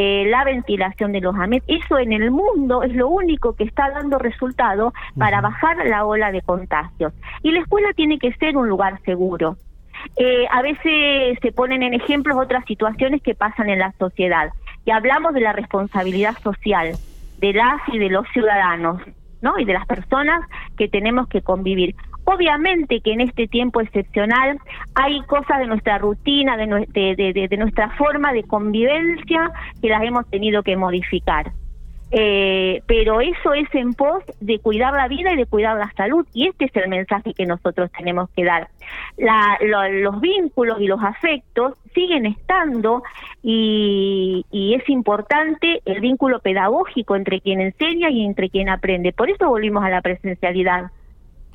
eh, 0.00 0.26
la 0.28 0.44
ventilación 0.44 1.10
de 1.10 1.20
los 1.20 1.34
ambientes, 1.34 1.82
eso 1.84 1.98
en 1.98 2.12
el 2.12 2.30
mundo 2.30 2.84
es 2.84 2.94
lo 2.94 3.08
único 3.08 3.56
que 3.56 3.64
está 3.64 3.90
dando 3.90 4.16
resultado 4.16 4.92
para 5.18 5.40
bajar 5.40 5.76
la 5.86 6.04
ola 6.04 6.30
de 6.30 6.40
contagios. 6.40 7.12
Y 7.42 7.50
la 7.50 7.58
escuela 7.58 7.88
tiene 7.96 8.20
que 8.20 8.32
ser 8.34 8.56
un 8.56 8.68
lugar 8.68 9.00
seguro. 9.04 9.56
Eh, 10.14 10.46
a 10.52 10.62
veces 10.62 11.36
se 11.42 11.50
ponen 11.50 11.82
en 11.82 11.94
ejemplos 11.94 12.38
otras 12.38 12.64
situaciones 12.66 13.22
que 13.22 13.34
pasan 13.34 13.70
en 13.70 13.80
la 13.80 13.92
sociedad. 13.98 14.50
Y 14.84 14.92
hablamos 14.92 15.34
de 15.34 15.40
la 15.40 15.52
responsabilidad 15.52 16.38
social 16.44 16.92
de 17.38 17.52
las 17.52 17.80
y 17.88 17.98
de 17.98 18.08
los 18.08 18.24
ciudadanos, 18.28 19.02
¿no? 19.42 19.58
Y 19.58 19.64
de 19.64 19.72
las 19.72 19.86
personas 19.86 20.48
que 20.76 20.88
tenemos 20.88 21.26
que 21.26 21.42
convivir. 21.42 21.96
Obviamente 22.30 23.00
que 23.00 23.14
en 23.14 23.22
este 23.22 23.48
tiempo 23.48 23.80
excepcional 23.80 24.58
hay 24.94 25.22
cosas 25.22 25.60
de 25.60 25.66
nuestra 25.66 25.96
rutina, 25.96 26.58
de, 26.58 27.46
de 27.48 27.56
nuestra 27.56 27.88
forma 27.96 28.34
de 28.34 28.42
convivencia 28.42 29.50
que 29.80 29.88
las 29.88 30.02
hemos 30.02 30.28
tenido 30.28 30.62
que 30.62 30.76
modificar. 30.76 31.52
Eh, 32.10 32.82
pero 32.86 33.20
eso 33.20 33.52
es 33.52 33.68
en 33.74 33.92
pos 33.92 34.24
de 34.40 34.58
cuidar 34.60 34.94
la 34.94 35.08
vida 35.08 35.32
y 35.32 35.36
de 35.36 35.44
cuidar 35.44 35.76
la 35.76 35.92
salud 35.92 36.26
y 36.32 36.48
este 36.48 36.64
es 36.64 36.76
el 36.76 36.88
mensaje 36.88 37.34
que 37.34 37.44
nosotros 37.44 37.90
tenemos 37.96 38.30
que 38.30 38.44
dar. 38.44 38.68
los 39.60 40.20
vínculos 40.20 40.80
y 40.80 40.86
los 40.86 41.02
afectos 41.02 41.74
siguen 41.94 42.24
estando 42.26 43.02
y, 43.42 44.44
y, 44.50 44.74
es 44.74 44.88
importante 44.88 45.80
el 45.84 46.00
vínculo 46.00 46.40
pedagógico 46.40 47.16
entre 47.16 47.40
quien 47.40 47.60
enseña 47.60 48.10
y 48.10 48.24
entre 48.24 48.48
quien 48.48 48.68
aprende. 48.68 49.12
Por 49.12 49.30
eso 49.30 49.48
volvimos 49.48 49.84
a 49.84 49.90
la 49.90 50.00
presencialidad 50.00 50.90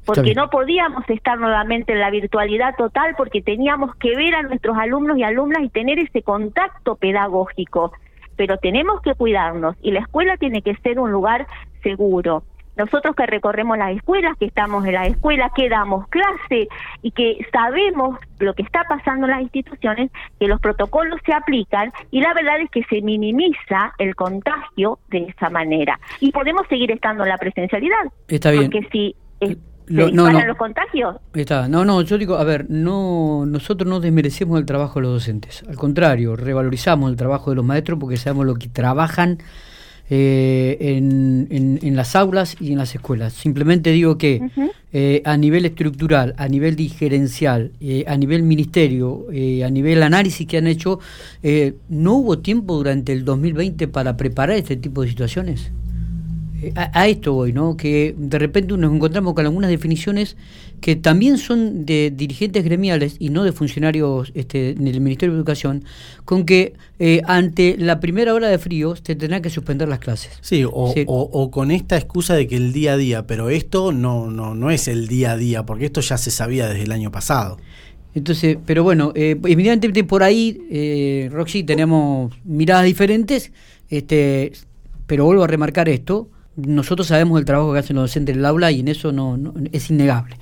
porque 0.05 0.35
no 0.35 0.49
podíamos 0.49 1.09
estar 1.09 1.39
nuevamente 1.39 1.93
en 1.93 1.99
la 1.99 2.09
virtualidad 2.09 2.75
total 2.75 3.15
porque 3.17 3.41
teníamos 3.41 3.95
que 3.95 4.15
ver 4.15 4.35
a 4.35 4.41
nuestros 4.41 4.77
alumnos 4.77 5.17
y 5.17 5.23
alumnas 5.23 5.63
y 5.63 5.69
tener 5.69 5.99
ese 5.99 6.21
contacto 6.21 6.95
pedagógico 6.95 7.93
pero 8.35 8.57
tenemos 8.57 9.01
que 9.01 9.13
cuidarnos 9.13 9.75
y 9.81 9.91
la 9.91 9.99
escuela 9.99 10.37
tiene 10.37 10.61
que 10.61 10.75
ser 10.77 10.99
un 10.99 11.11
lugar 11.11 11.47
seguro. 11.81 12.43
Nosotros 12.75 13.15
que 13.15 13.27
recorremos 13.27 13.77
las 13.77 13.95
escuelas, 13.95 14.35
que 14.39 14.45
estamos 14.45 14.83
en 14.85 14.93
la 14.93 15.05
escuela, 15.05 15.51
que 15.55 15.69
damos 15.69 16.07
clase 16.07 16.67
y 17.03 17.11
que 17.11 17.45
sabemos 17.51 18.17
lo 18.39 18.55
que 18.55 18.63
está 18.63 18.83
pasando 18.89 19.27
en 19.27 19.31
las 19.31 19.41
instituciones, 19.41 20.09
que 20.39 20.47
los 20.47 20.59
protocolos 20.59 21.19
se 21.23 21.33
aplican 21.33 21.93
y 22.09 22.21
la 22.21 22.33
verdad 22.33 22.61
es 22.61 22.71
que 22.71 22.83
se 22.85 23.03
minimiza 23.03 23.93
el 23.99 24.15
contagio 24.15 24.97
de 25.09 25.25
esa 25.25 25.51
manera. 25.51 25.99
Y 26.19 26.31
podemos 26.31 26.65
seguir 26.67 26.89
estando 26.89 27.23
en 27.23 27.29
la 27.29 27.37
presencialidad. 27.37 28.05
Está 28.27 28.49
bien. 28.49 28.71
Porque 28.71 28.87
si 28.91 29.15
no, 29.87 30.09
no, 30.09 30.45
los 30.45 30.57
contagios. 30.57 31.15
Está. 31.33 31.67
No, 31.67 31.85
no, 31.85 32.01
yo 32.01 32.17
digo, 32.17 32.35
a 32.35 32.43
ver, 32.43 32.69
no 32.69 33.45
nosotros 33.45 33.89
no 33.89 33.99
desmerecemos 33.99 34.59
el 34.59 34.65
trabajo 34.65 34.99
de 34.99 35.03
los 35.03 35.13
docentes. 35.13 35.63
Al 35.67 35.75
contrario, 35.75 36.35
revalorizamos 36.35 37.09
el 37.09 37.17
trabajo 37.17 37.49
de 37.49 37.57
los 37.57 37.65
maestros 37.65 37.99
porque 37.99 38.17
sabemos 38.17 38.45
lo 38.45 38.55
que 38.55 38.69
trabajan 38.69 39.39
eh, 40.09 40.77
en, 40.79 41.47
en, 41.81 41.95
las 41.95 42.15
aulas 42.15 42.57
y 42.59 42.73
en 42.73 42.77
las 42.77 42.93
escuelas. 42.93 43.33
Simplemente 43.33 43.91
digo 43.91 44.17
que 44.17 44.41
eh, 44.91 45.21
a 45.25 45.37
nivel 45.37 45.65
estructural, 45.65 46.35
a 46.37 46.47
nivel 46.49 46.75
digerencial, 46.75 47.71
eh, 47.79 48.03
a 48.05 48.17
nivel 48.17 48.43
ministerio, 48.43 49.25
a 49.29 49.69
nivel 49.69 50.03
análisis 50.03 50.45
que 50.45 50.57
han 50.57 50.67
hecho, 50.67 50.99
¿no 51.89 52.13
hubo 52.13 52.39
tiempo 52.39 52.75
durante 52.75 53.13
el 53.13 53.23
2020 53.23 53.87
para 53.87 54.17
preparar 54.17 54.57
este 54.57 54.75
tipo 54.75 55.03
de 55.03 55.07
situaciones? 55.07 55.71
A, 56.75 57.07
esto 57.07 57.33
voy, 57.33 57.51
¿no? 57.51 57.75
Que 57.75 58.15
de 58.17 58.39
repente 58.39 58.77
nos 58.77 58.93
encontramos 58.93 59.33
con 59.33 59.45
algunas 59.45 59.69
definiciones 59.69 60.37
que 60.79 60.95
también 60.95 61.37
son 61.37 61.85
de 61.85 62.11
dirigentes 62.15 62.63
gremiales 62.63 63.15
y 63.19 63.29
no 63.29 63.43
de 63.43 63.51
funcionarios 63.51 64.31
este, 64.35 64.71
en 64.71 64.87
el 64.87 65.01
Ministerio 65.01 65.33
de 65.33 65.39
Educación, 65.39 65.83
con 66.25 66.45
que 66.45 66.73
eh, 66.99 67.21
ante 67.25 67.75
la 67.77 67.99
primera 67.99 68.33
hora 68.33 68.49
de 68.49 68.57
frío 68.57 68.95
se 68.95 69.15
tendrán 69.15 69.41
que 69.41 69.49
suspender 69.49 69.87
las 69.87 69.99
clases. 69.99 70.37
Sí, 70.41 70.63
o, 70.65 71.51
con 71.51 71.71
esta 71.71 71.97
excusa 71.97 72.35
de 72.35 72.47
que 72.47 72.57
el 72.57 72.73
día 72.73 72.93
a 72.93 72.97
día, 72.97 73.27
pero 73.27 73.49
esto 73.49 73.91
no, 73.91 74.29
no, 74.29 74.55
no 74.55 74.71
es 74.71 74.87
el 74.87 75.07
día 75.07 75.31
a 75.31 75.37
día, 75.37 75.65
porque 75.65 75.85
esto 75.85 76.01
ya 76.01 76.17
se 76.17 76.31
sabía 76.31 76.67
desde 76.67 76.83
el 76.83 76.91
año 76.91 77.11
pasado. 77.11 77.57
Entonces, 78.15 78.57
pero 78.65 78.83
bueno, 78.83 79.11
eh, 79.15 79.39
evidentemente 79.45 80.03
por 80.03 80.23
ahí, 80.23 80.61
eh, 80.69 81.29
Roxy, 81.31 81.63
tenemos 81.63 82.33
miradas 82.43 82.85
diferentes, 82.85 83.51
este, 83.89 84.53
pero 85.07 85.25
vuelvo 85.25 85.43
a 85.43 85.47
remarcar 85.47 85.89
esto, 85.89 86.29
nosotros 86.55 87.07
sabemos 87.07 87.39
el 87.39 87.45
trabajo 87.45 87.73
que 87.73 87.79
hacen 87.79 87.95
los 87.95 88.03
docentes 88.03 88.35
en 88.35 88.39
el 88.39 88.45
aula 88.45 88.71
y 88.71 88.81
en 88.81 88.87
eso 88.87 89.11
no, 89.11 89.37
es 89.71 89.89
innegable. 89.89 90.37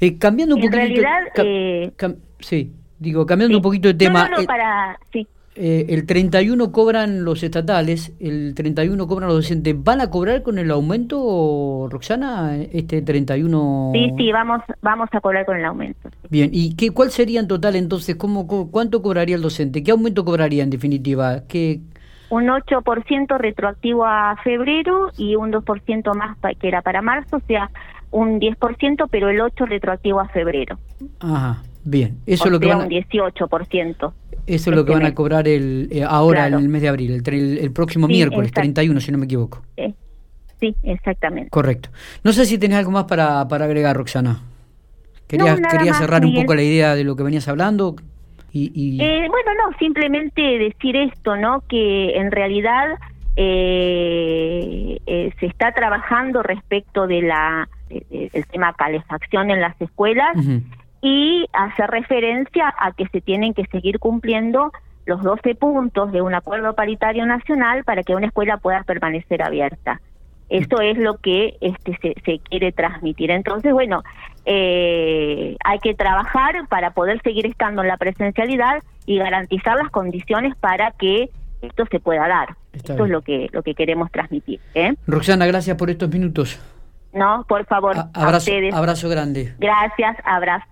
Eh, 0.00 0.18
cambiando 0.18 0.56
un 0.56 0.62
en 0.62 0.72
realidad, 0.72 1.20
eh, 1.36 1.92
sí, 2.40 2.72
digo, 2.98 3.24
cambiando 3.24 3.56
un 3.56 3.62
poquito 3.62 3.88
de 3.88 3.94
tema. 3.94 4.28
No, 4.28 4.38
no, 4.38 4.44
para, 4.44 4.98
sí. 5.12 5.26
Eh, 5.58 5.86
el 5.88 6.04
31 6.04 6.70
cobran 6.70 7.24
los 7.24 7.42
estatales, 7.42 8.12
el 8.20 8.54
31 8.54 9.08
cobran 9.08 9.28
los 9.28 9.38
docentes. 9.38 9.74
¿Van 9.82 10.02
a 10.02 10.10
cobrar 10.10 10.42
con 10.42 10.58
el 10.58 10.70
aumento, 10.70 11.88
Roxana, 11.90 12.58
este 12.72 13.00
31? 13.00 13.92
Sí, 13.94 14.12
sí, 14.18 14.32
vamos, 14.32 14.60
vamos 14.82 15.08
a 15.12 15.20
cobrar 15.20 15.46
con 15.46 15.56
el 15.56 15.64
aumento. 15.64 16.10
Bien, 16.28 16.50
¿y 16.52 16.76
qué, 16.76 16.90
cuál 16.90 17.10
sería 17.10 17.40
en 17.40 17.48
total 17.48 17.74
entonces? 17.74 18.16
¿Cómo, 18.16 18.46
¿Cuánto 18.70 19.00
cobraría 19.00 19.36
el 19.36 19.42
docente? 19.42 19.82
¿Qué 19.82 19.92
aumento 19.92 20.26
cobraría 20.26 20.62
en 20.62 20.68
definitiva? 20.68 21.44
¿Qué, 21.48 21.80
un 22.30 22.46
8% 22.46 23.38
retroactivo 23.38 24.04
a 24.04 24.36
febrero 24.42 25.10
y 25.16 25.36
un 25.36 25.52
2% 25.52 26.14
más 26.14 26.36
que 26.58 26.68
era 26.68 26.82
para 26.82 27.02
marzo, 27.02 27.36
o 27.36 27.40
sea, 27.46 27.70
un 28.10 28.40
10%, 28.40 29.08
pero 29.10 29.28
el 29.30 29.40
8% 29.40 29.66
retroactivo 29.68 30.20
a 30.20 30.28
febrero. 30.28 30.78
Ajá, 31.20 31.62
bien. 31.84 32.18
Eso 32.26 32.44
o 32.44 32.46
es 32.46 32.52
lo 32.52 32.60
que 32.60 32.66
van 32.68 32.80
a, 32.80 32.84
un 32.84 32.90
18%. 32.90 34.12
eso 34.46 34.70
es 34.70 34.76
lo 34.76 34.84
que 34.84 34.92
van 34.92 35.04
a 35.06 35.14
cobrar 35.14 35.46
el 35.48 35.88
eh, 35.90 36.02
ahora 36.04 36.42
Claro. 36.42 36.58
en 36.58 36.62
el 36.64 36.68
mes 36.68 36.82
de 36.82 36.88
abril, 36.88 37.10
el, 37.12 37.34
el- 37.34 37.58
el 37.58 37.72
próximo 37.72 38.06
Sí, 38.06 38.12
miércoles, 38.14 38.48
exacto. 38.48 38.60
31, 38.62 39.00
si 39.00 39.12
no 39.12 39.18
me 39.18 39.24
equivoco. 39.26 39.62
Eh, 39.76 39.92
sí, 40.60 40.74
exactamente. 40.82 41.50
Correcto. 41.50 41.90
No 42.24 42.32
sé 42.32 42.44
si 42.46 42.58
tenés 42.58 42.78
algo 42.78 42.90
más 42.92 43.04
para, 43.04 43.46
para 43.48 43.64
agregar, 43.66 43.96
Roxana. 43.96 44.40
Querías 45.28 45.60
más, 45.60 45.98
cerrar 45.98 46.24
un 46.24 46.34
poco 46.34 46.54
la 46.54 46.62
idea 46.62 46.94
de 46.94 47.02
lo 47.02 47.16
que 47.16 47.24
venías 47.24 47.48
hablando 47.48 47.96
y, 48.56 48.72
y- 48.74 49.02
Eh, 49.02 49.26
bueno, 49.28 49.50
no, 49.54 49.76
simplemente 49.78 50.40
decir 50.58 50.96
esto, 50.96 51.36
¿no? 51.36 51.62
Que 51.68 52.16
en 52.16 52.30
realidad 52.30 52.98
eh, 53.36 54.98
eh, 55.06 55.32
se 55.38 55.46
está 55.46 55.72
trabajando 55.72 56.42
respecto 56.42 57.06
de 57.06 57.22
la 57.22 57.68
de- 57.88 58.04
de- 58.10 58.30
del 58.32 58.46
tema 58.46 58.72
calefacción 58.74 59.50
en 59.50 59.60
las 59.60 59.80
escuelas 59.80 60.36
y 61.02 61.46
hacer 61.52 61.88
referencia 61.90 62.74
a 62.78 62.92
que 62.92 63.06
se 63.08 63.20
tienen 63.20 63.54
que 63.54 63.64
seguir 63.66 63.98
cumpliendo 64.00 64.72
los 65.04 65.22
12 65.22 65.54
puntos 65.54 66.10
de 66.10 66.20
un 66.22 66.34
acuerdo 66.34 66.74
paritario 66.74 67.24
nacional 67.26 67.84
para 67.84 68.02
que 68.02 68.14
una 68.16 68.26
escuela 68.26 68.56
pueda 68.56 68.82
permanecer 68.82 69.40
abierta. 69.42 70.00
Eso 70.48 70.80
es 70.80 70.96
lo 70.98 71.16
que 71.18 71.56
este, 71.60 71.98
se, 72.00 72.14
se 72.24 72.38
quiere 72.38 72.70
transmitir. 72.72 73.30
Entonces, 73.30 73.72
bueno, 73.72 74.02
eh, 74.44 75.56
hay 75.64 75.78
que 75.80 75.94
trabajar 75.94 76.66
para 76.68 76.90
poder 76.92 77.20
seguir 77.22 77.46
estando 77.46 77.82
en 77.82 77.88
la 77.88 77.96
presencialidad 77.96 78.82
y 79.06 79.18
garantizar 79.18 79.76
las 79.76 79.90
condiciones 79.90 80.54
para 80.56 80.92
que 80.92 81.30
esto 81.62 81.84
se 81.90 81.98
pueda 82.00 82.28
dar. 82.28 82.50
Está 82.72 82.92
Esto 82.92 83.04
bien. 83.04 83.06
es 83.06 83.10
lo 83.12 83.20
que 83.22 83.48
lo 83.52 83.62
que 83.62 83.74
queremos 83.74 84.10
transmitir. 84.12 84.60
¿eh? 84.74 84.94
Roxana, 85.06 85.46
gracias 85.46 85.76
por 85.76 85.90
estos 85.90 86.08
minutos. 86.10 86.60
No, 87.12 87.44
por 87.48 87.64
favor, 87.66 87.96
A- 87.96 88.10
a 88.12 88.36
ustedes. 88.36 88.74
abrazo 88.74 89.08
grande. 89.08 89.54
Gracias, 89.58 90.16
abrazo. 90.24 90.66